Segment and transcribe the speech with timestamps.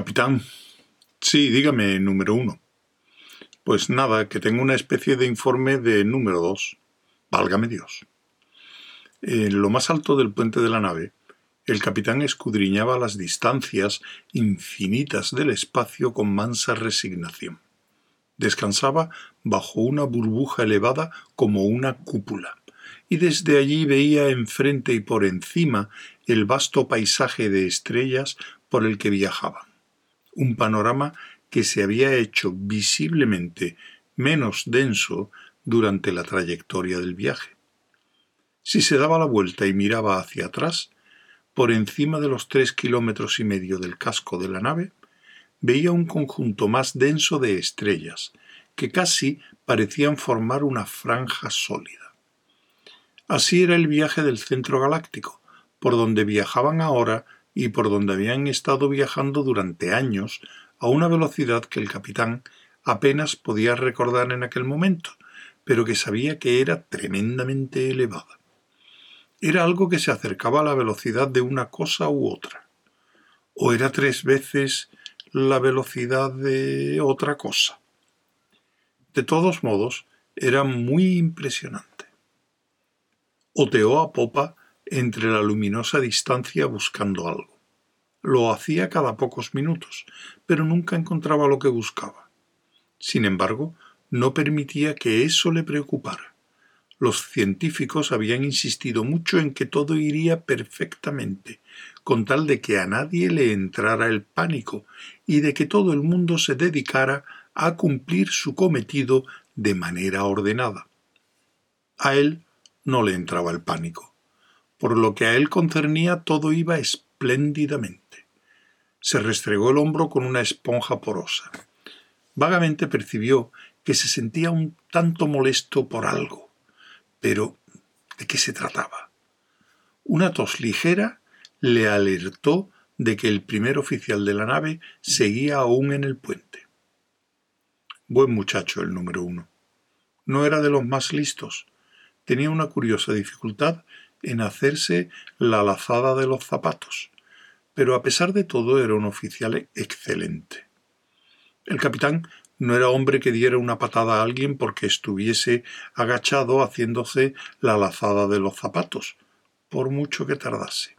[0.00, 0.40] Capitán.
[1.20, 2.58] Sí, dígame, número uno.
[3.64, 6.78] Pues nada, que tengo una especie de informe de número dos.
[7.30, 8.06] Válgame Dios.
[9.20, 11.12] En lo más alto del puente de la nave,
[11.66, 14.00] el capitán escudriñaba las distancias
[14.32, 17.60] infinitas del espacio con mansa resignación.
[18.38, 19.10] Descansaba
[19.44, 22.56] bajo una burbuja elevada como una cúpula,
[23.10, 25.90] y desde allí veía enfrente y por encima
[26.26, 28.38] el vasto paisaje de estrellas
[28.70, 29.69] por el que viajaban
[30.40, 31.12] un panorama
[31.50, 33.76] que se había hecho visiblemente
[34.16, 35.30] menos denso
[35.64, 37.56] durante la trayectoria del viaje.
[38.62, 40.90] Si se daba la vuelta y miraba hacia atrás,
[41.52, 44.92] por encima de los tres kilómetros y medio del casco de la nave,
[45.60, 48.32] veía un conjunto más denso de estrellas,
[48.76, 52.14] que casi parecían formar una franja sólida.
[53.28, 55.40] Así era el viaje del centro galáctico,
[55.78, 60.40] por donde viajaban ahora y por donde habían estado viajando durante años
[60.78, 62.42] a una velocidad que el capitán
[62.84, 65.10] apenas podía recordar en aquel momento,
[65.64, 68.38] pero que sabía que era tremendamente elevada.
[69.40, 72.68] Era algo que se acercaba a la velocidad de una cosa u otra,
[73.54, 74.90] o era tres veces
[75.32, 77.80] la velocidad de otra cosa.
[79.14, 82.06] De todos modos, era muy impresionante.
[83.52, 84.56] Oteó a popa
[84.90, 87.58] entre la luminosa distancia buscando algo.
[88.22, 90.04] Lo hacía cada pocos minutos,
[90.46, 92.28] pero nunca encontraba lo que buscaba.
[92.98, 93.74] Sin embargo,
[94.10, 96.34] no permitía que eso le preocupara.
[96.98, 101.60] Los científicos habían insistido mucho en que todo iría perfectamente,
[102.02, 104.84] con tal de que a nadie le entrara el pánico
[105.24, 107.24] y de que todo el mundo se dedicara
[107.54, 109.24] a cumplir su cometido
[109.54, 110.88] de manera ordenada.
[111.96, 112.42] A él
[112.84, 114.09] no le entraba el pánico
[114.80, 118.26] por lo que a él concernía todo iba espléndidamente.
[119.00, 121.52] Se restregó el hombro con una esponja porosa.
[122.34, 123.52] Vagamente percibió
[123.84, 126.50] que se sentía un tanto molesto por algo.
[127.20, 127.58] Pero,
[128.18, 129.10] ¿de qué se trataba?
[130.04, 131.20] Una tos ligera
[131.60, 136.66] le alertó de que el primer oficial de la nave seguía aún en el puente.
[138.08, 139.46] Buen muchacho el número uno.
[140.24, 141.66] No era de los más listos.
[142.24, 143.84] Tenía una curiosa dificultad
[144.22, 147.10] en hacerse la lazada de los zapatos,
[147.74, 150.66] pero a pesar de todo era un oficial excelente.
[151.66, 152.28] El capitán
[152.58, 155.64] no era hombre que diera una patada a alguien porque estuviese
[155.94, 159.16] agachado haciéndose la lazada de los zapatos,
[159.68, 160.94] por mucho que tardase.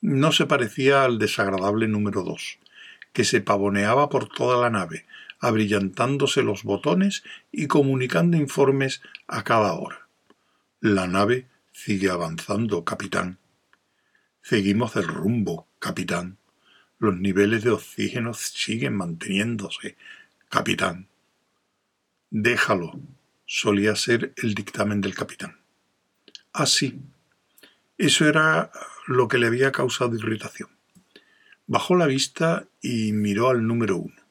[0.00, 2.58] No se parecía al desagradable número dos,
[3.12, 5.04] que se pavoneaba por toda la nave,
[5.40, 7.22] abrillantándose los botones
[7.52, 10.08] y comunicando informes a cada hora.
[10.80, 11.46] La nave
[11.78, 13.38] Sigue avanzando, capitán.
[14.42, 16.38] Seguimos el rumbo, capitán.
[16.98, 19.94] Los niveles de oxígeno siguen manteniéndose,
[20.48, 21.06] capitán.
[22.30, 22.98] Déjalo,
[23.44, 25.60] solía ser el dictamen del capitán.
[26.54, 26.98] Ah, sí.
[27.98, 28.72] Eso era
[29.06, 30.70] lo que le había causado irritación.
[31.66, 34.22] Bajó la vista y miró al número uno.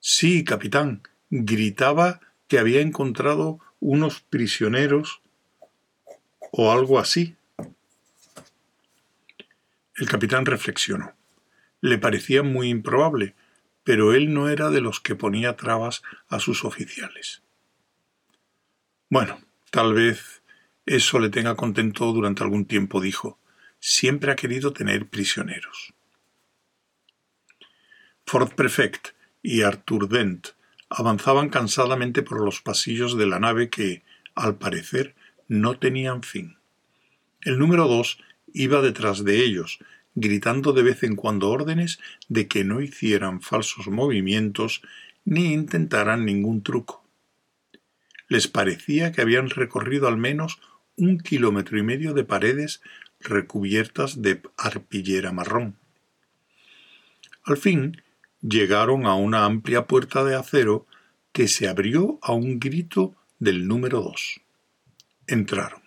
[0.00, 5.22] Sí, capitán, gritaba que había encontrado unos prisioneros
[6.58, 7.36] o algo así.
[9.94, 11.14] El capitán reflexionó.
[11.82, 13.34] Le parecía muy improbable,
[13.84, 17.42] pero él no era de los que ponía trabas a sus oficiales.
[19.10, 19.38] Bueno,
[19.70, 20.42] tal vez
[20.86, 23.38] eso le tenga contento durante algún tiempo, dijo.
[23.78, 25.92] Siempre ha querido tener prisioneros.
[28.24, 29.08] Ford Prefect
[29.42, 30.48] y Arthur Dent
[30.88, 34.02] avanzaban cansadamente por los pasillos de la nave que,
[34.34, 35.14] al parecer,
[35.48, 36.56] no tenían fin.
[37.42, 38.18] El número dos
[38.52, 39.78] iba detrás de ellos,
[40.14, 44.82] gritando de vez en cuando órdenes de que no hicieran falsos movimientos
[45.24, 47.04] ni intentaran ningún truco.
[48.28, 50.58] Les parecía que habían recorrido al menos
[50.96, 52.80] un kilómetro y medio de paredes
[53.20, 55.76] recubiertas de arpillera marrón.
[57.44, 58.02] Al fin
[58.40, 60.86] llegaron a una amplia puerta de acero
[61.32, 64.40] que se abrió a un grito del número dos
[65.26, 65.82] entraron.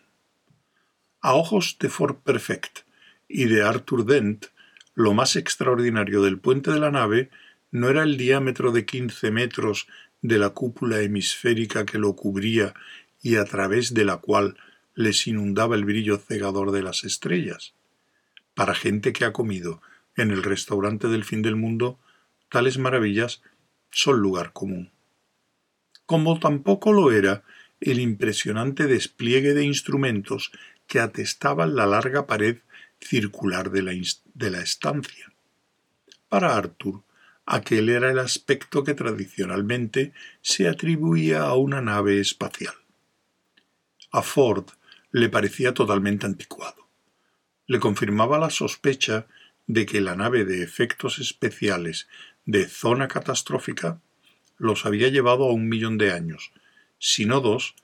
[1.22, 2.80] A ojos de Ford Perfect
[3.28, 4.48] y de Arthur Dent,
[4.96, 7.30] lo más extraordinario del puente de la nave
[7.72, 9.88] no era el diámetro de quince metros
[10.22, 12.74] de la cúpula hemisférica que lo cubría
[13.22, 14.58] y a través de la cual
[14.96, 17.74] les inundaba el brillo cegador de las estrellas.
[18.54, 19.82] Para gente que ha comido
[20.18, 22.00] en el restaurante del fin del mundo,
[22.50, 23.42] tales maravillas
[23.92, 24.92] son lugar común.
[26.06, 27.44] Como tampoco lo era
[27.82, 30.52] el impresionante despliegue de instrumentos
[30.88, 32.58] que atestaban la larga pared
[33.00, 33.94] circular de la,
[34.34, 35.32] de la estancia.
[36.28, 37.04] Para Arthur,
[37.46, 42.76] aquel era el aspecto que tradicionalmente se atribuía a una nave espacial.
[44.12, 44.66] A Ford
[45.12, 46.88] le parecía totalmente anticuado.
[47.68, 49.28] Le confirmaba la sospecha
[49.68, 52.08] de que la nave de efectos especiales
[52.46, 54.02] de zona catastrófica
[54.58, 56.52] los había llevado a un millón de años,
[57.00, 57.76] si no dos,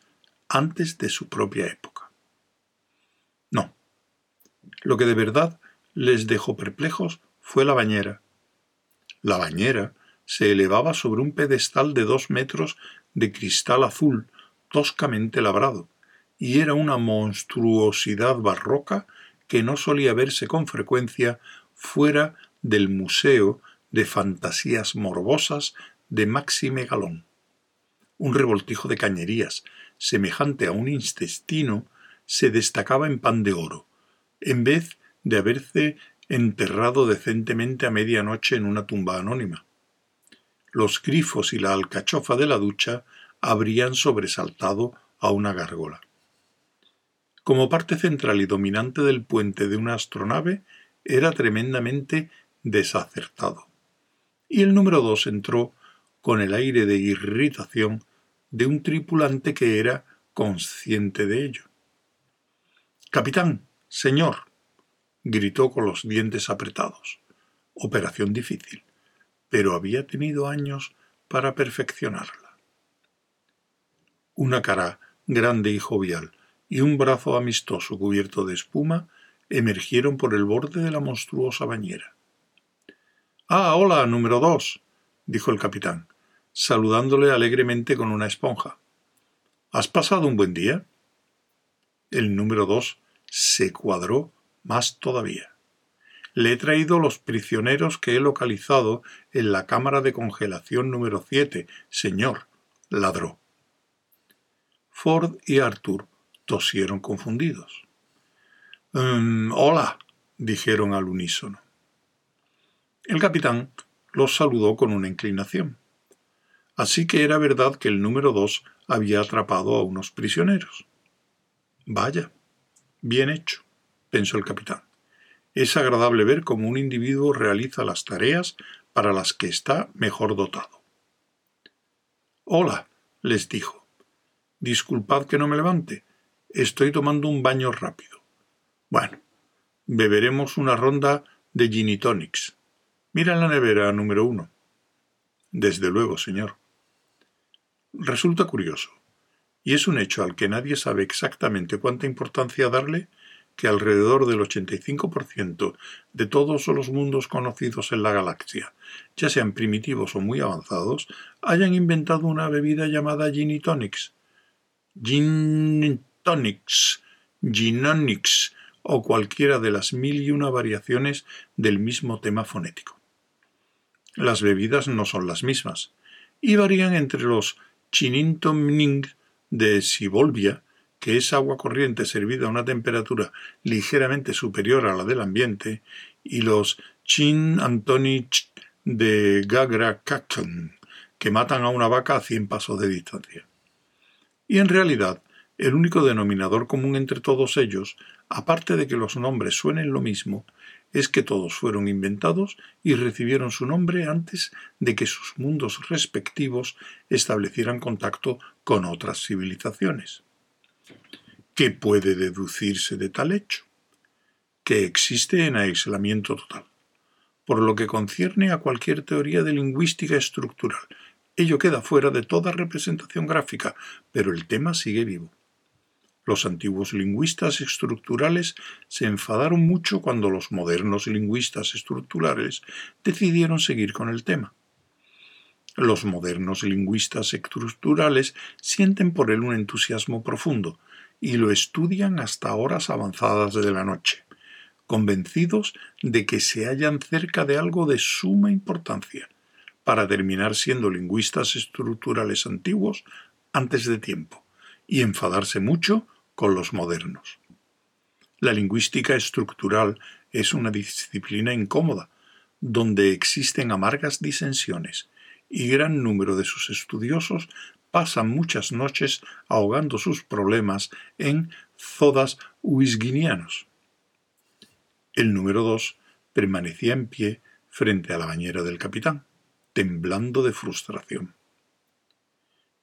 [0.48, 2.12] antes de su propia época.
[3.50, 3.74] No.
[4.84, 5.60] Lo que de verdad
[5.94, 8.22] les dejó perplejos fue la bañera.
[9.22, 9.94] La bañera
[10.26, 12.78] se elevaba sobre un pedestal de dos metros
[13.14, 14.28] de cristal azul
[14.72, 15.88] toscamente labrado,
[16.38, 19.08] y era una monstruosidad barroca
[19.48, 21.40] que no solía verse con frecuencia
[21.74, 25.76] fuera del Museo de Fantasías Morbosas
[26.10, 27.26] de Maxime Galón.
[28.18, 29.64] Un revoltijo de cañerías,
[29.98, 31.86] semejante a un intestino,
[32.26, 33.88] se destacaba en pan de oro,
[34.42, 35.98] en vez de haberse
[36.30, 39.66] enterrado decentemente a medianoche en una tumba anónima.
[40.72, 43.06] Los grifos y la alcachofa de la ducha
[43.42, 46.02] habrían sobresaltado a una gárgola.
[47.44, 50.64] Como parte central y dominante del puente de una astronave,
[51.04, 52.32] era tremendamente
[52.64, 53.68] desacertado.
[54.50, 55.74] Y el número dos entró
[56.22, 58.04] con el aire de irritación
[58.56, 61.64] de un tripulante que era consciente de ello.
[63.12, 64.50] Capitán, señor,
[65.26, 67.20] gritó con los dientes apretados.
[67.74, 68.84] Operación difícil,
[69.50, 70.96] pero había tenido años
[71.28, 72.56] para perfeccionarla.
[74.36, 76.32] Una cara grande y jovial
[76.70, 79.10] y un brazo amistoso cubierto de espuma
[79.50, 82.16] emergieron por el borde de la monstruosa bañera.
[83.50, 84.82] Ah, hola, número dos,
[85.26, 86.08] dijo el capitán
[86.58, 88.78] saludándole alegremente con una esponja.
[89.74, 90.86] ¿Has pasado un buen día?
[92.12, 94.32] El número dos se cuadró
[94.64, 95.54] más todavía.
[96.34, 99.04] Le he traído los prisioneros que he localizado
[99.34, 102.48] en la cámara de congelación número siete, señor,
[102.90, 103.38] ladró.
[104.92, 106.08] Ford y Arthur
[106.46, 107.84] tosieron confundidos.
[108.94, 110.00] Mm, hola,
[110.38, 111.60] dijeron al unísono.
[113.04, 113.72] El capitán
[114.14, 115.78] los saludó con una inclinación.
[116.76, 120.86] Así que era verdad que el número dos había atrapado a unos prisioneros.
[121.86, 122.32] Vaya,
[123.02, 123.64] bien hecho,
[124.10, 124.84] pensó el capitán.
[125.54, 128.58] Es agradable ver cómo un individuo realiza las tareas
[128.92, 130.82] para las que está mejor dotado.
[132.44, 132.88] Hola,
[133.22, 133.88] les dijo.
[134.60, 136.04] Disculpad que no me levante.
[136.50, 138.22] Estoy tomando un baño rápido.
[138.90, 139.20] Bueno,
[139.86, 141.24] beberemos una ronda
[141.54, 142.58] de gin tonics.
[143.14, 144.50] Mira la nevera número uno.
[145.52, 146.58] Desde luego, señor.
[148.00, 148.90] Resulta curioso,
[149.64, 153.08] y es un hecho al que nadie sabe exactamente cuánta importancia darle,
[153.56, 155.78] que alrededor del 85%
[156.12, 158.74] de todos los mundos conocidos en la galaxia,
[159.16, 161.08] ya sean primitivos o muy avanzados,
[161.42, 164.14] hayan inventado una bebida llamada gin tonics.
[165.02, 167.02] Gin tonics,
[167.42, 171.26] ginonics o cualquiera de las mil y una variaciones
[171.56, 173.00] del mismo tema fonético.
[174.16, 175.92] Las bebidas no son las mismas
[176.42, 177.58] y varían entre los
[177.96, 179.08] Chinintomning
[179.50, 180.64] de Sibolvia,
[181.00, 183.32] que es agua corriente servida a una temperatura
[183.64, 185.82] ligeramente superior a la del ambiente,
[186.22, 188.52] y los Chin Antonich
[188.84, 190.02] de Gagra
[191.18, 193.48] que matan a una vaca a cien pasos de distancia.
[194.46, 195.24] Y en realidad,
[195.58, 197.96] el único denominador común entre todos ellos,
[198.28, 200.46] aparte de que los nombres suenen lo mismo,
[200.96, 206.78] es que todos fueron inventados y recibieron su nombre antes de que sus mundos respectivos
[207.10, 210.24] establecieran contacto con otras civilizaciones.
[211.54, 213.66] ¿Qué puede deducirse de tal hecho?
[214.64, 216.64] Que existe en aislamiento total.
[217.46, 220.80] Por lo que concierne a cualquier teoría de lingüística estructural,
[221.36, 223.76] ello queda fuera de toda representación gráfica,
[224.14, 225.30] pero el tema sigue vivo.
[226.26, 228.56] Los antiguos lingüistas estructurales
[228.88, 232.64] se enfadaron mucho cuando los modernos lingüistas estructurales
[233.04, 234.54] decidieron seguir con el tema.
[235.78, 240.80] Los modernos lingüistas estructurales sienten por él un entusiasmo profundo
[241.22, 244.24] y lo estudian hasta horas avanzadas de la noche,
[244.88, 249.30] convencidos de que se hallan cerca de algo de suma importancia,
[249.84, 253.04] para terminar siendo lingüistas estructurales antiguos
[253.54, 254.44] antes de tiempo,
[254.88, 257.40] y enfadarse mucho con los modernos.
[258.40, 260.00] La lingüística estructural
[260.32, 262.10] es una disciplina incómoda,
[262.60, 265.10] donde existen amargas disensiones,
[265.50, 267.50] y gran número de sus estudiosos
[267.92, 273.68] pasan muchas noches ahogando sus problemas en zodas huisguinianos.
[275.14, 275.98] El número dos
[276.34, 279.26] permanecía en pie frente a la bañera del capitán,
[279.72, 281.36] temblando de frustración.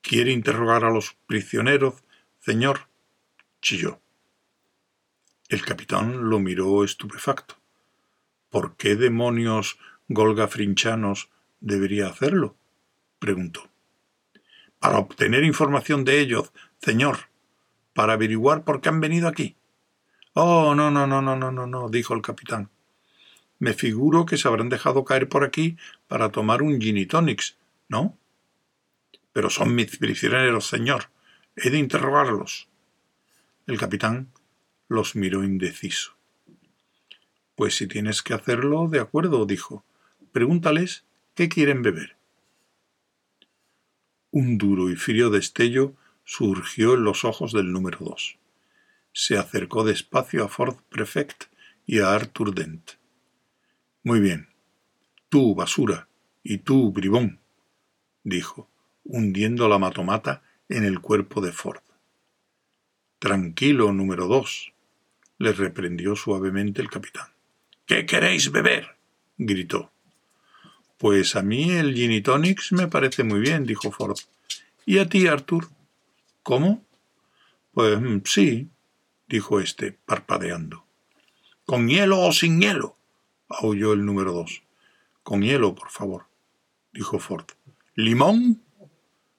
[0.01, 2.03] ¿Quiere interrogar a los prisioneros,
[2.41, 2.92] señor?
[3.63, 4.01] Chilló.
[5.49, 7.55] El capitán lo miró estupefacto.
[8.51, 9.79] ¿Por qué demonios
[10.09, 12.57] golgafrinchanos debería hacerlo?
[13.19, 13.71] preguntó.
[14.79, 16.53] Para obtener información de ellos,
[16.83, 17.29] señor,
[17.95, 19.57] para averiguar por qué han venido aquí.
[20.35, 22.71] Oh, no, no, no, no, no, no, no, dijo el capitán.
[23.59, 25.77] Me figuro que se habrán dejado caer por aquí
[26.09, 27.57] para tomar un gin tonics,
[27.89, 28.19] ¿no?
[29.33, 31.11] Pero son mis prisioneros, señor.
[31.55, 32.72] He de interrogarlos.
[33.73, 34.31] El capitán
[34.87, 36.13] los miró indeciso.
[37.55, 39.83] Pues si tienes que hacerlo, de acuerdo, dijo.
[40.31, 42.19] Pregúntales qué quieren beber.
[44.31, 48.37] Un duro y frío destello surgió en los ojos del número dos.
[49.15, 51.45] Se acercó despacio a Ford Prefect
[51.87, 52.91] y a Arthur Dent.
[54.03, 54.51] Muy bien.
[55.31, 56.09] Tú, basura,
[56.43, 57.41] y tú, bribón,
[58.23, 58.69] dijo,
[59.03, 61.81] hundiendo la matomata en el cuerpo de Ford.
[63.23, 64.73] Tranquilo, número dos,
[65.39, 67.29] le reprendió suavemente el capitán.
[67.87, 68.97] ¿Qué queréis beber?
[69.39, 69.93] gritó.
[70.99, 74.19] Pues a mí el gin tonics me parece muy bien, dijo Ford.
[74.87, 75.69] ¿Y a ti, Arthur?
[76.43, 76.85] ¿Cómo?
[77.71, 78.71] Pues mm, sí,
[79.29, 80.85] dijo éste, parpadeando.
[81.65, 82.97] ¿Con hielo o sin hielo?
[83.49, 84.65] aulló el número dos.
[85.23, 86.27] Con hielo, por favor,
[86.93, 87.47] dijo Ford.
[87.95, 88.65] ¿Limón?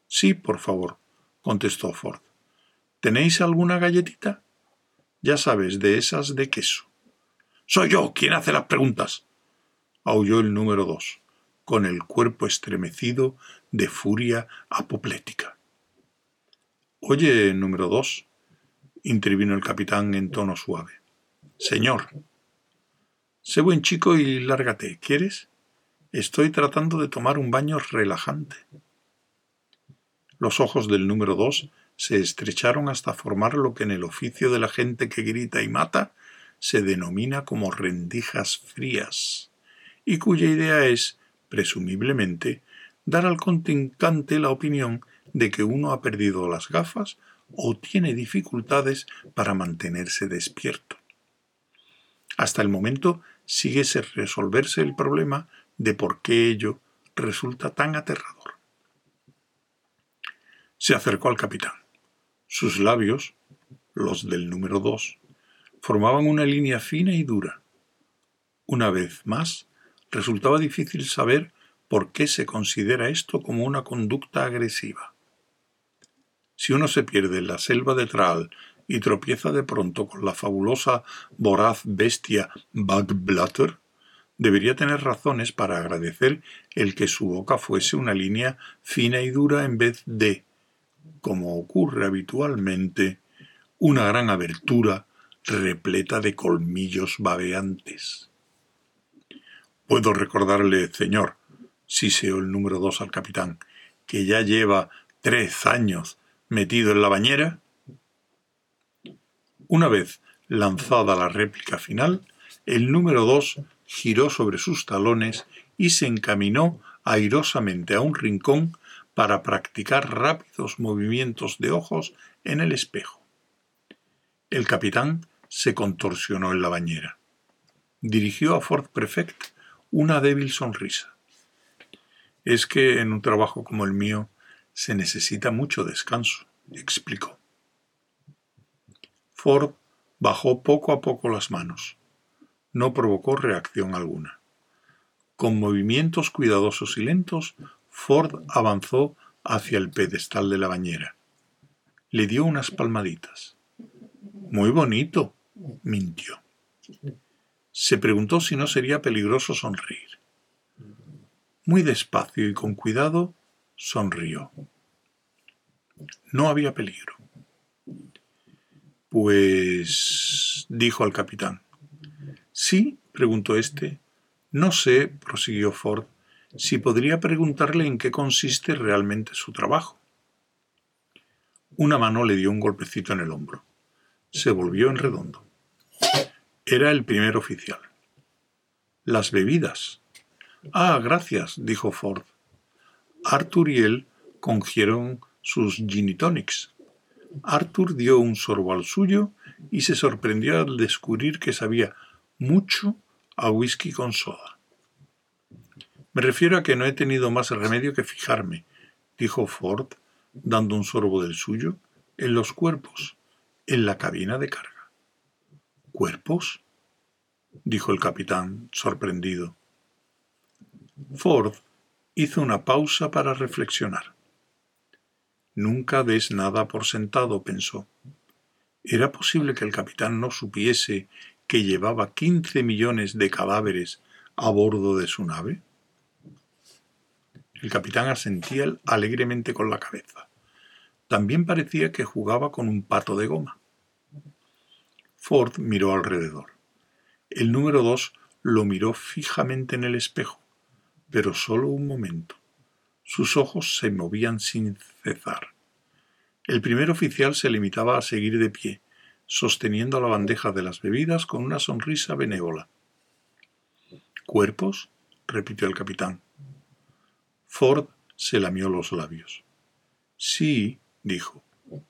[0.08, 1.00] Sí, por favor,
[1.42, 2.22] contestó Ford.
[3.04, 4.44] ¿Tenéis alguna galletita?
[5.22, 6.86] Ya sabes, de esas de queso.
[7.66, 9.26] Soy yo quien hace las preguntas.
[10.06, 11.20] aulló el número dos,
[11.66, 13.36] con el cuerpo estremecido
[13.72, 15.58] de furia apoplética.
[17.02, 18.26] Oye, número dos,
[19.04, 20.94] intervino el capitán en tono suave.
[21.60, 22.08] Señor.
[23.42, 25.50] Sé buen chico y lárgate, ¿quieres?
[26.14, 28.56] Estoy tratando de tomar un baño relajante.
[30.40, 34.60] Los ojos del número dos se estrecharon hasta formar lo que en el oficio de
[34.60, 36.14] la gente que grita y mata
[36.60, 39.52] se denomina como rendijas frías,
[40.06, 41.20] y cuya idea es,
[41.50, 42.62] presumiblemente,
[43.06, 47.18] dar al contrincante la opinión de que uno ha perdido las gafas
[47.56, 50.98] o tiene dificultades para mantenerse despierto.
[52.38, 56.80] Hasta el momento sigue sin resolverse el problema de por qué ello
[57.16, 58.56] resulta tan aterrador.
[60.78, 61.83] Se acercó al capitán.
[62.56, 63.34] Sus labios,
[63.96, 65.18] los del número dos,
[65.82, 67.64] formaban una línea fina y dura.
[68.68, 69.66] Una vez más,
[70.12, 71.52] resultaba difícil saber
[71.88, 75.16] por qué se considera esto como una conducta agresiva.
[76.56, 78.52] Si uno se pierde en la selva de Traal
[78.88, 81.02] y tropieza de pronto con la fabulosa,
[81.36, 83.80] voraz bestia Bagblatter,
[84.38, 86.44] debería tener razones para agradecer
[86.76, 90.44] el que su boca fuese una línea fina y dura en vez de,
[91.22, 93.20] como ocurre habitualmente,
[93.80, 95.08] una gran abertura
[95.44, 98.30] repleta de colmillos babeantes.
[99.88, 101.36] Puedo recordarle, señor,
[101.86, 103.60] siseó el número dos al capitán,
[104.06, 104.90] que ya lleva
[105.22, 106.18] tres años
[106.50, 107.60] metido en la bañera.
[109.68, 112.26] Una vez lanzada la réplica final,
[112.66, 115.46] el número dos giró sobre sus talones
[115.78, 118.78] y se encaminó airosamente a un rincón
[119.14, 123.22] para practicar rápidos movimientos de ojos en el espejo.
[124.50, 127.18] El capitán se contorsionó en la bañera.
[128.02, 129.54] Dirigió a Ford Prefect
[129.92, 131.16] una débil sonrisa.
[132.44, 134.30] Es que en un trabajo como el mío
[134.74, 137.38] se necesita mucho descanso, explicó.
[139.34, 139.74] Ford
[140.20, 141.98] bajó poco a poco las manos.
[142.72, 144.40] No provocó reacción alguna.
[145.36, 147.56] Con movimientos cuidadosos y lentos,
[147.94, 151.16] Ford avanzó hacia el pedestal de la bañera.
[152.10, 153.56] Le dio unas palmaditas.
[154.52, 155.34] Muy bonito,
[155.84, 156.42] mintió.
[157.72, 160.20] Se preguntó si no sería peligroso sonreír.
[161.66, 163.34] Muy despacio y con cuidado,
[163.76, 164.52] sonrió.
[166.32, 167.14] No había peligro.
[169.08, 170.66] Pues...
[170.68, 171.62] dijo al capitán.
[172.52, 174.00] Sí, preguntó éste.
[174.52, 176.06] No sé, prosiguió Ford,
[176.56, 180.00] si podría preguntarle en qué consiste realmente su trabajo.
[181.76, 183.64] Una mano le dio un golpecito en el hombro.
[184.32, 185.44] Se volvió en redondo.
[186.66, 187.80] Era el primer oficial.
[189.06, 190.02] Las bebidas.
[190.72, 192.24] Ah, gracias, dijo Ford.
[193.26, 194.06] Arthur y él
[194.40, 196.18] congieron sus gin.
[197.44, 199.32] Arthur dio un sorbo al suyo
[199.72, 201.96] y se sorprendió al descubrir que sabía
[202.38, 202.96] mucho
[203.36, 204.53] a whisky con soda.
[206.14, 208.66] Me refiero a que no he tenido más remedio que fijarme,
[209.18, 209.88] dijo Ford,
[210.34, 211.78] dando un sorbo del suyo,
[212.18, 213.18] en los cuerpos,
[213.66, 214.92] en la cabina de carga.
[215.92, 216.62] ¿Cuerpos?
[217.64, 219.56] dijo el capitán, sorprendido.
[221.16, 221.54] Ford
[222.14, 224.14] hizo una pausa para reflexionar.
[225.56, 227.88] Nunca des nada por sentado, pensó.
[228.84, 231.08] ¿Era posible que el capitán no supiese
[231.48, 234.02] que llevaba quince millones de cadáveres
[234.36, 235.62] a bordo de su nave?
[237.64, 240.28] El capitán asentía alegremente con la cabeza.
[241.08, 243.58] También parecía que jugaba con un pato de goma.
[245.16, 246.48] Ford miró alrededor.
[247.30, 250.42] El número dos lo miró fijamente en el espejo,
[251.10, 252.36] pero solo un momento.
[253.06, 255.54] Sus ojos se movían sin cesar.
[256.46, 258.82] El primer oficial se limitaba a seguir de pie,
[259.26, 262.68] sosteniendo la bandeja de las bebidas con una sonrisa benévola.
[264.26, 264.90] ¿Cuerpos?
[265.28, 266.20] repitió el capitán.
[267.56, 269.44] Ford se lamió los labios.
[270.18, 271.44] Sí, dijo.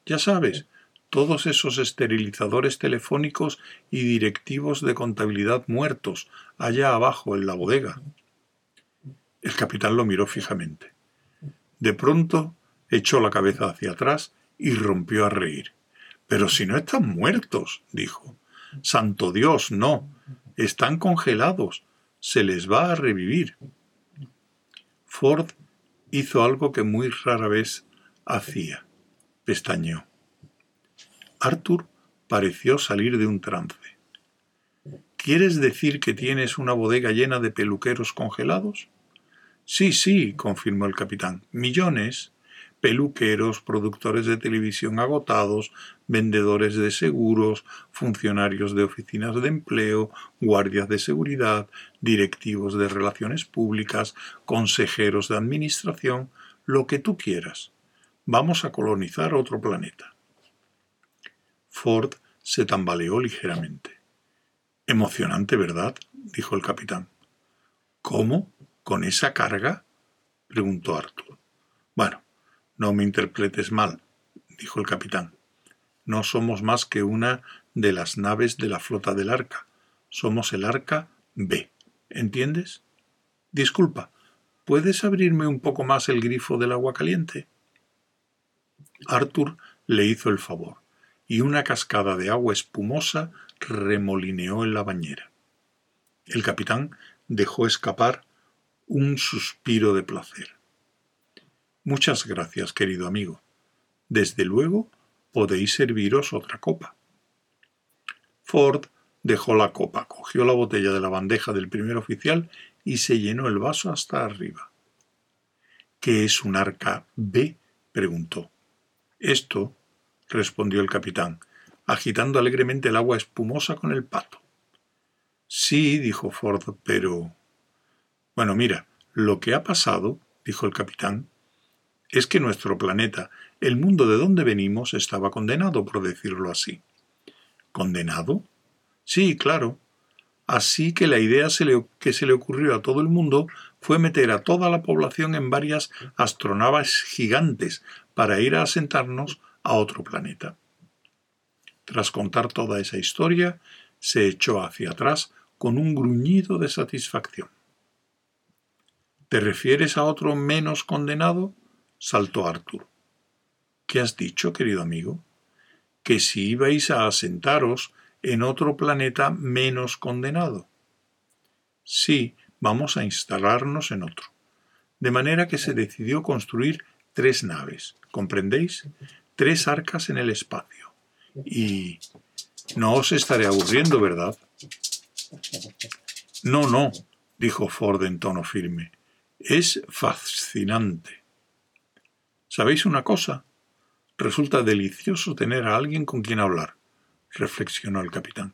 [0.06, 0.66] Ya sabes,
[1.10, 6.28] todos esos esterilizadores telefónicos y directivos de contabilidad muertos
[6.58, 8.02] allá abajo en la bodega.
[9.42, 10.92] El capitán lo miró fijamente.
[11.80, 12.54] De pronto
[12.90, 15.72] echó la cabeza hacia atrás y rompió a reír.
[16.28, 18.36] Pero si no están muertos, dijo.
[18.82, 20.10] Santo Dios, no.
[20.58, 21.86] Están congelados.
[22.20, 23.56] Se les va a revivir.
[25.16, 25.52] Ford
[26.10, 27.86] hizo algo que muy rara vez
[28.26, 28.84] hacía.
[29.46, 30.06] Pestañeó.
[31.40, 31.86] Arthur
[32.28, 33.78] pareció salir de un trance.
[35.16, 38.90] ¿Quieres decir que tienes una bodega llena de peluqueros congelados?
[39.66, 41.46] Sí, sí, confirmó el capitán.
[41.52, 42.34] Millones.
[42.82, 45.72] Peluqueros, productores de televisión agotados,
[46.08, 50.12] vendedores de seguros, funcionarios de oficinas de empleo,
[50.42, 51.70] guardias de seguridad,
[52.02, 56.30] directivos de relaciones públicas, consejeros de administración,
[56.66, 57.72] lo que tú quieras.
[58.26, 60.16] Vamos a colonizar otro planeta.
[61.70, 64.00] Ford se tambaleó ligeramente.
[64.86, 65.96] Emocionante, ¿verdad?
[66.12, 67.10] dijo el capitán.
[68.02, 68.52] ¿Cómo?
[68.84, 69.86] ¿Con esa carga?
[70.48, 71.38] preguntó Arthur.
[71.96, 72.22] Bueno,
[72.78, 74.02] no me interpretes mal,
[74.58, 75.36] dijo el capitán.
[76.06, 77.42] No somos más que una
[77.74, 79.68] de las naves de la flota del arca.
[80.10, 81.72] Somos el arca B.
[82.10, 82.84] ¿Entiendes?
[83.52, 84.12] Disculpa,
[84.66, 87.48] ¿puedes abrirme un poco más el grifo del agua caliente?
[89.08, 90.78] Arthur le hizo el favor
[91.28, 95.32] y una cascada de agua espumosa remolineó en la bañera.
[96.26, 98.24] El capitán dejó escapar
[98.88, 100.50] un suspiro de placer.
[101.84, 103.42] Muchas gracias, querido amigo.
[104.10, 104.90] Desde luego
[105.34, 106.96] podéis serviros otra copa.
[108.44, 108.86] Ford
[109.24, 112.50] dejó la copa, cogió la botella de la bandeja del primer oficial
[112.84, 114.72] y se llenó el vaso hasta arriba.
[116.00, 117.58] ¿Qué es un arca B?
[117.92, 118.52] preguntó.
[119.20, 119.76] Esto
[120.30, 121.40] respondió el capitán,
[121.86, 124.42] agitando alegremente el agua espumosa con el pato.
[125.48, 127.34] Sí, dijo Ford, pero.
[128.36, 131.30] Bueno, mira, lo que ha pasado, dijo el capitán,
[132.14, 136.82] es que nuestro planeta, el mundo de donde venimos, estaba condenado, por decirlo así.
[137.72, 138.44] ¿Condenado?
[139.04, 139.80] Sí, claro.
[140.46, 141.48] Así que la idea
[141.98, 143.48] que se le ocurrió a todo el mundo
[143.82, 149.74] fue meter a toda la población en varias astronaves gigantes para ir a asentarnos a
[149.74, 150.56] otro planeta.
[151.86, 153.60] Tras contar toda esa historia,
[154.00, 157.50] se echó hacia atrás con un gruñido de satisfacción.
[159.30, 161.56] ¿Te refieres a otro menos condenado?
[162.04, 162.86] Saltó Arthur.
[163.88, 165.24] ¿Qué has dicho, querido amigo?
[166.04, 170.68] Que si ibais a asentaros en otro planeta menos condenado.
[171.86, 174.28] Sí, vamos a instalarnos en otro.
[175.00, 178.86] De manera que se decidió construir tres naves, ¿comprendéis?
[179.36, 180.94] tres arcas en el espacio.
[181.46, 182.00] Y
[182.76, 184.38] no os estaré aburriendo, ¿verdad?
[186.44, 186.92] No, no,
[187.38, 188.92] dijo Ford en tono firme.
[189.40, 191.23] Es fascinante.
[192.56, 193.46] ¿Sabéis una cosa?
[194.16, 196.76] Resulta delicioso tener a alguien con quien hablar,
[197.32, 198.54] reflexionó el capitán.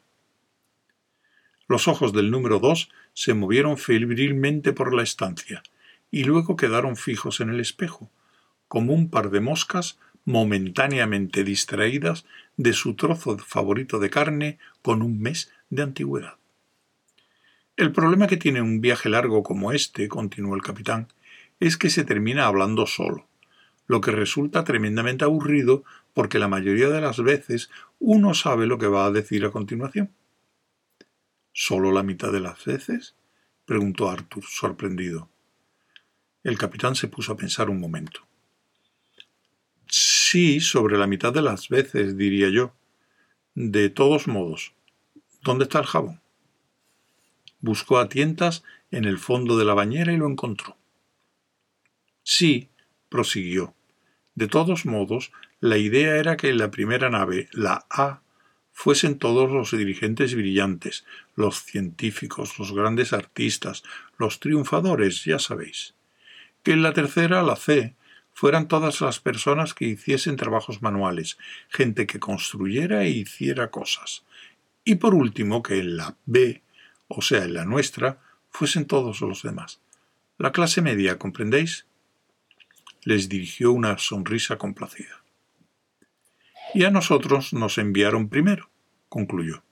[1.68, 5.64] Los ojos del número dos se movieron febrilmente por la estancia
[6.12, 8.10] y luego quedaron fijos en el espejo,
[8.70, 15.20] como un par de moscas momentáneamente distraídas de su trozo favorito de carne con un
[15.20, 16.36] mes de antigüedad.
[17.76, 21.10] El problema que tiene un viaje largo como este, continuó el capitán,
[21.60, 23.29] es que se termina hablando solo,
[23.90, 28.86] lo que resulta tremendamente aburrido porque la mayoría de las veces uno sabe lo que
[28.86, 30.12] va a decir a continuación.
[31.54, 33.16] ¿Solo la mitad de las veces?
[33.66, 35.28] preguntó Arthur, sorprendido.
[36.44, 38.22] El capitán se puso a pensar un momento.
[39.88, 42.76] Sí, sobre la mitad de las veces, diría yo.
[43.56, 44.74] De todos modos,
[45.42, 46.22] ¿dónde está el jabón?
[47.60, 50.78] Buscó a tientas en el fondo de la bañera y lo encontró.
[52.22, 52.70] Sí,
[53.10, 53.74] prosiguió.
[54.40, 58.22] De todos modos, la idea era que en la primera nave, la A,
[58.72, 61.04] fuesen todos los dirigentes brillantes,
[61.36, 63.84] los científicos, los grandes artistas,
[64.18, 65.94] los triunfadores, ya sabéis.
[66.64, 67.96] Que en la tercera, la C,
[68.32, 74.24] fueran todas las personas que hiciesen trabajos manuales, gente que construyera e hiciera cosas.
[74.86, 76.62] Y por último, que en la B,
[77.10, 78.22] o sea, en la nuestra,
[78.52, 79.82] fuesen todos los demás.
[80.38, 81.89] La clase media, ¿comprendéis?
[83.04, 85.24] Les dirigió una sonrisa complacida.
[86.74, 88.70] Y a nosotros nos enviaron primero,
[89.08, 89.64] concluyó,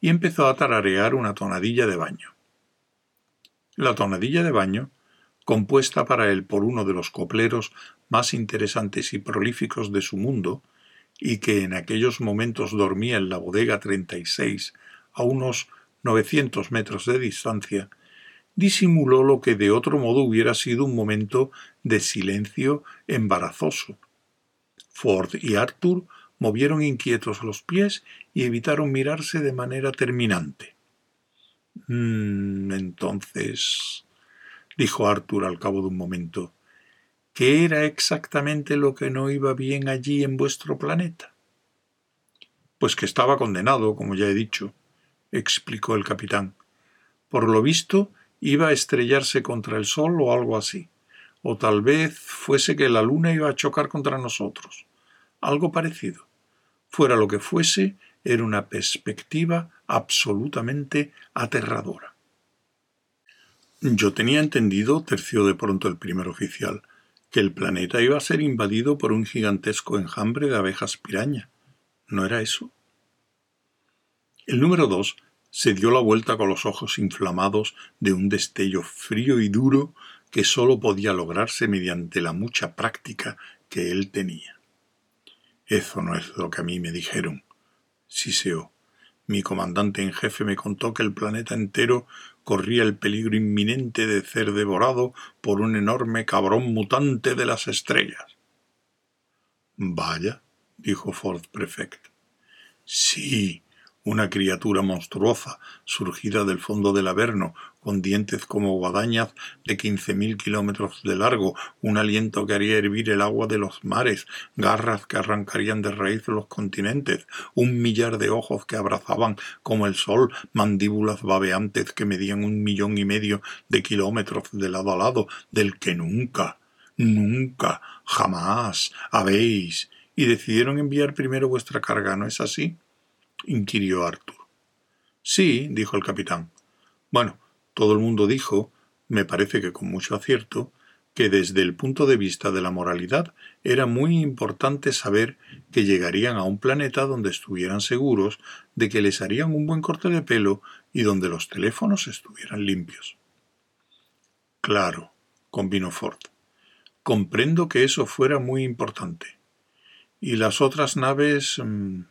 [0.00, 2.34] y empezó a tararear una tonadilla de baño.
[3.76, 4.90] La tonadilla de baño,
[5.44, 7.72] compuesta para él por uno de los copleros
[8.08, 10.62] más interesantes y prolíficos de su mundo,
[11.18, 14.74] y que en aquellos momentos dormía en la bodega 36
[15.12, 15.68] a unos
[16.02, 17.88] 900 metros de distancia,
[18.56, 21.50] disimuló lo que de otro modo hubiera sido un momento
[21.82, 23.98] de silencio embarazoso.
[24.90, 26.04] Ford y Arthur
[26.38, 30.74] movieron inquietos los pies y evitaron mirarse de manera terminante.
[31.88, 34.04] Mm, entonces,
[34.76, 36.52] dijo Arthur al cabo de un momento,
[37.32, 41.34] ¿qué era exactamente lo que no iba bien allí en vuestro planeta?
[42.78, 44.72] Pues que estaba condenado, como ya he dicho,
[45.32, 46.54] explicó el capitán.
[47.28, 48.12] Por lo visto,
[48.44, 50.90] iba a estrellarse contra el sol o algo así.
[51.40, 54.84] O tal vez fuese que la luna iba a chocar contra nosotros.
[55.40, 56.26] Algo parecido.
[56.90, 62.14] Fuera lo que fuese, era una perspectiva absolutamente aterradora.
[63.80, 66.82] Yo tenía entendido, terció de pronto el primer oficial,
[67.30, 71.48] que el planeta iba a ser invadido por un gigantesco enjambre de abejas piraña.
[72.08, 72.70] ¿No era eso?
[74.46, 75.16] El número dos
[75.56, 79.94] se dio la vuelta con los ojos inflamados de un destello frío y duro
[80.32, 83.36] que sólo podía lograrse mediante la mucha práctica
[83.68, 84.58] que él tenía.
[85.64, 87.44] Eso no es lo que a mí me dijeron,
[88.08, 88.72] siseó.
[89.28, 92.08] Mi comandante en jefe me contó que el planeta entero
[92.42, 98.26] corría el peligro inminente de ser devorado por un enorme cabrón mutante de las estrellas.
[99.76, 100.42] Vaya,
[100.78, 102.08] dijo Ford Prefect.
[102.84, 103.63] Sí,
[104.04, 110.36] una criatura monstruosa, surgida del fondo del Averno, con dientes como guadañas de quince mil
[110.36, 115.16] kilómetros de largo, un aliento que haría hervir el agua de los mares, garras que
[115.16, 121.22] arrancarían de raíz los continentes, un millar de ojos que abrazaban como el sol, mandíbulas
[121.22, 123.40] babeantes que medían un millón y medio
[123.70, 126.58] de kilómetros de lado a lado, del que nunca,
[126.98, 132.76] nunca, jamás habéis, y decidieron enviar primero vuestra carga, ¿no es así?
[133.46, 134.36] Inquirió Arthur.
[135.22, 136.50] Sí, dijo el capitán.
[137.10, 137.38] Bueno,
[137.74, 138.72] todo el mundo dijo,
[139.08, 140.72] me parece que con mucho acierto,
[141.14, 145.38] que desde el punto de vista de la moralidad era muy importante saber
[145.70, 148.40] que llegarían a un planeta donde estuvieran seguros
[148.74, 150.60] de que les harían un buen corte de pelo
[150.92, 153.16] y donde los teléfonos estuvieran limpios.
[154.60, 155.12] Claro,
[155.50, 156.18] convino Ford.
[157.04, 159.38] Comprendo que eso fuera muy importante.
[160.20, 161.60] Y las otras naves.
[161.62, 162.04] Mm,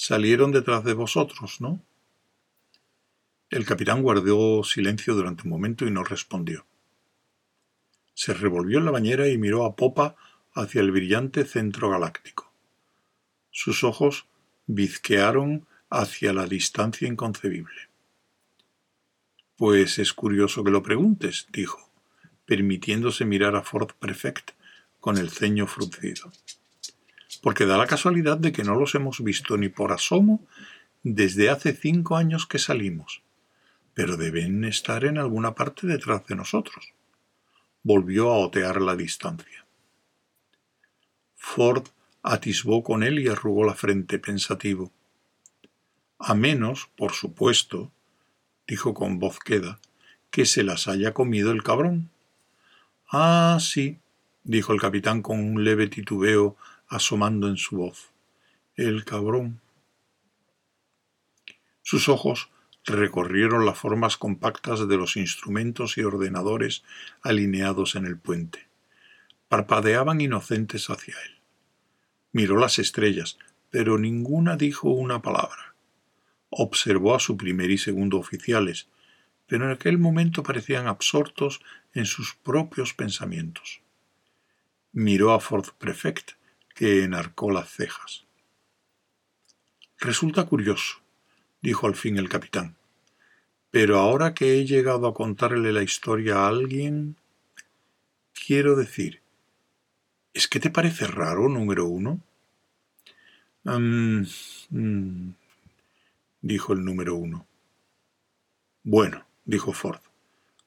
[0.00, 1.84] salieron detrás de vosotros, ¿no?
[3.50, 6.64] El capitán guardó silencio durante un momento y no respondió.
[8.14, 10.16] Se revolvió en la bañera y miró a popa
[10.54, 12.50] hacia el brillante centro galáctico.
[13.50, 14.24] Sus ojos
[14.66, 17.90] bizquearon hacia la distancia inconcebible.
[19.56, 21.90] Pues es curioso que lo preguntes, dijo,
[22.46, 24.52] permitiéndose mirar a Ford Prefect
[24.98, 26.32] con el ceño fruncido
[27.40, 30.46] porque da la casualidad de que no los hemos visto ni por asomo
[31.02, 33.22] desde hace cinco años que salimos,
[33.94, 36.92] pero deben estar en alguna parte detrás de nosotros.
[37.82, 39.64] Volvió a otear la distancia.
[41.36, 41.88] Ford
[42.22, 44.92] atisbó con él y arrugó la frente pensativo.
[46.18, 47.90] A menos, por supuesto,
[48.68, 49.80] dijo con voz queda,
[50.30, 52.10] que se las haya comido el cabrón.
[53.10, 53.98] Ah, sí,
[54.44, 56.56] dijo el capitán con un leve titubeo
[56.90, 58.10] asomando en su voz.
[58.74, 59.60] El cabrón.
[61.82, 62.50] Sus ojos
[62.84, 66.82] recorrieron las formas compactas de los instrumentos y ordenadores
[67.22, 68.66] alineados en el puente.
[69.48, 71.38] Parpadeaban inocentes hacia él.
[72.32, 73.38] Miró las estrellas,
[73.70, 75.74] pero ninguna dijo una palabra.
[76.48, 78.88] Observó a su primer y segundo oficiales,
[79.46, 81.60] pero en aquel momento parecían absortos
[81.94, 83.80] en sus propios pensamientos.
[84.92, 86.32] Miró a Ford Prefect,
[86.80, 88.24] que enarcó las cejas.
[89.98, 91.02] Resulta curioso,
[91.60, 92.74] dijo al fin el capitán.
[93.70, 97.16] Pero ahora que he llegado a contarle la historia a alguien,
[98.32, 99.20] quiero decir,
[100.32, 102.18] ¿es que te parece raro, número uno?
[103.64, 104.22] Mm,
[106.40, 107.46] dijo el número uno.
[108.84, 110.00] Bueno, dijo Ford,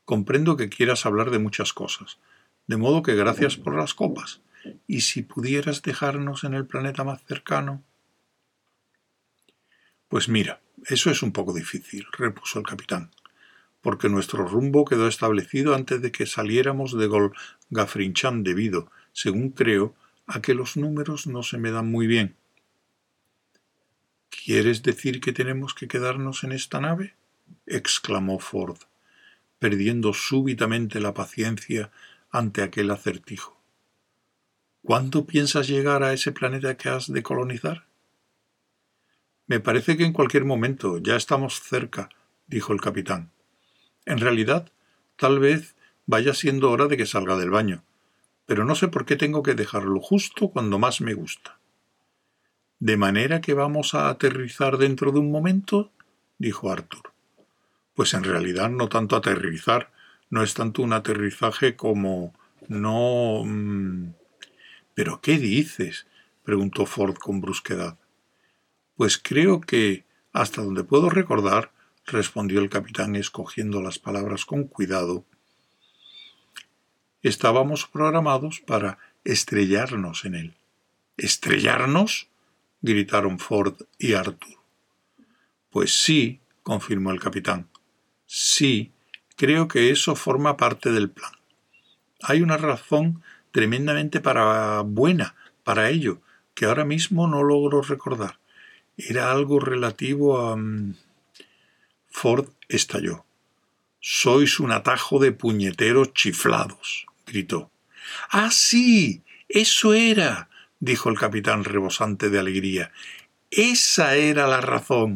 [0.06, 2.20] comprendo que quieras hablar de muchas cosas,
[2.68, 4.43] de modo que gracias por las copas.
[4.88, 7.84] ¿Y si pudieras dejarnos en el planeta más cercano?
[10.08, 13.12] Pues mira, eso es un poco difícil, repuso el capitán,
[13.82, 19.96] porque nuestro rumbo quedó establecido antes de que saliéramos de Golgafrinchan debido, según creo,
[20.28, 22.36] a que los números no se me dan muy bien.
[24.30, 27.16] ¿Quieres decir que tenemos que quedarnos en esta nave?
[27.66, 28.78] exclamó Ford,
[29.60, 31.92] perdiendo súbitamente la paciencia
[32.32, 33.63] ante aquel acertijo.
[34.86, 37.86] ¿Cuándo piensas llegar a ese planeta que has de colonizar?
[39.48, 42.10] Me parece que en cualquier momento ya estamos cerca,
[42.48, 43.32] dijo el capitán.
[44.06, 44.74] En realidad,
[45.16, 47.86] tal vez vaya siendo hora de que salga del baño,
[48.46, 51.60] pero no sé por qué tengo que dejarlo justo cuando más me gusta.
[52.80, 55.94] ¿De manera que vamos a aterrizar dentro de un momento?
[56.38, 57.14] dijo Arthur.
[57.94, 59.94] Pues en realidad no tanto aterrizar,
[60.30, 62.34] no es tanto un aterrizaje como
[62.68, 63.44] no.
[63.46, 64.23] Mm,
[64.94, 66.08] ¿Pero qué dices?
[66.44, 67.98] preguntó Ford con brusquedad.
[68.96, 71.72] Pues creo que, hasta donde puedo recordar,
[72.06, 75.26] respondió el capitán escogiendo las palabras con cuidado,
[77.22, 80.54] estábamos programados para estrellarnos en él.
[81.18, 82.28] ¿Estrellarnos?
[82.82, 84.58] gritaron Ford y Arthur.
[85.70, 87.70] Pues sí, confirmó el capitán.
[88.26, 88.92] Sí,
[89.38, 91.32] creo que eso forma parte del plan.
[92.22, 93.24] Hay una razón
[93.54, 96.20] tremendamente para buena para ello,
[96.54, 98.40] que ahora mismo no logro recordar.
[98.98, 100.58] Era algo relativo a...
[100.58, 100.96] Mm,
[102.10, 103.24] Ford estalló.
[104.02, 107.72] Sois un atajo de puñeteros chiflados, gritó.
[108.30, 109.24] Ah, sí.
[109.48, 110.50] Eso era
[110.84, 112.92] dijo el capitán rebosante de alegría.
[113.50, 115.14] Esa era la razón.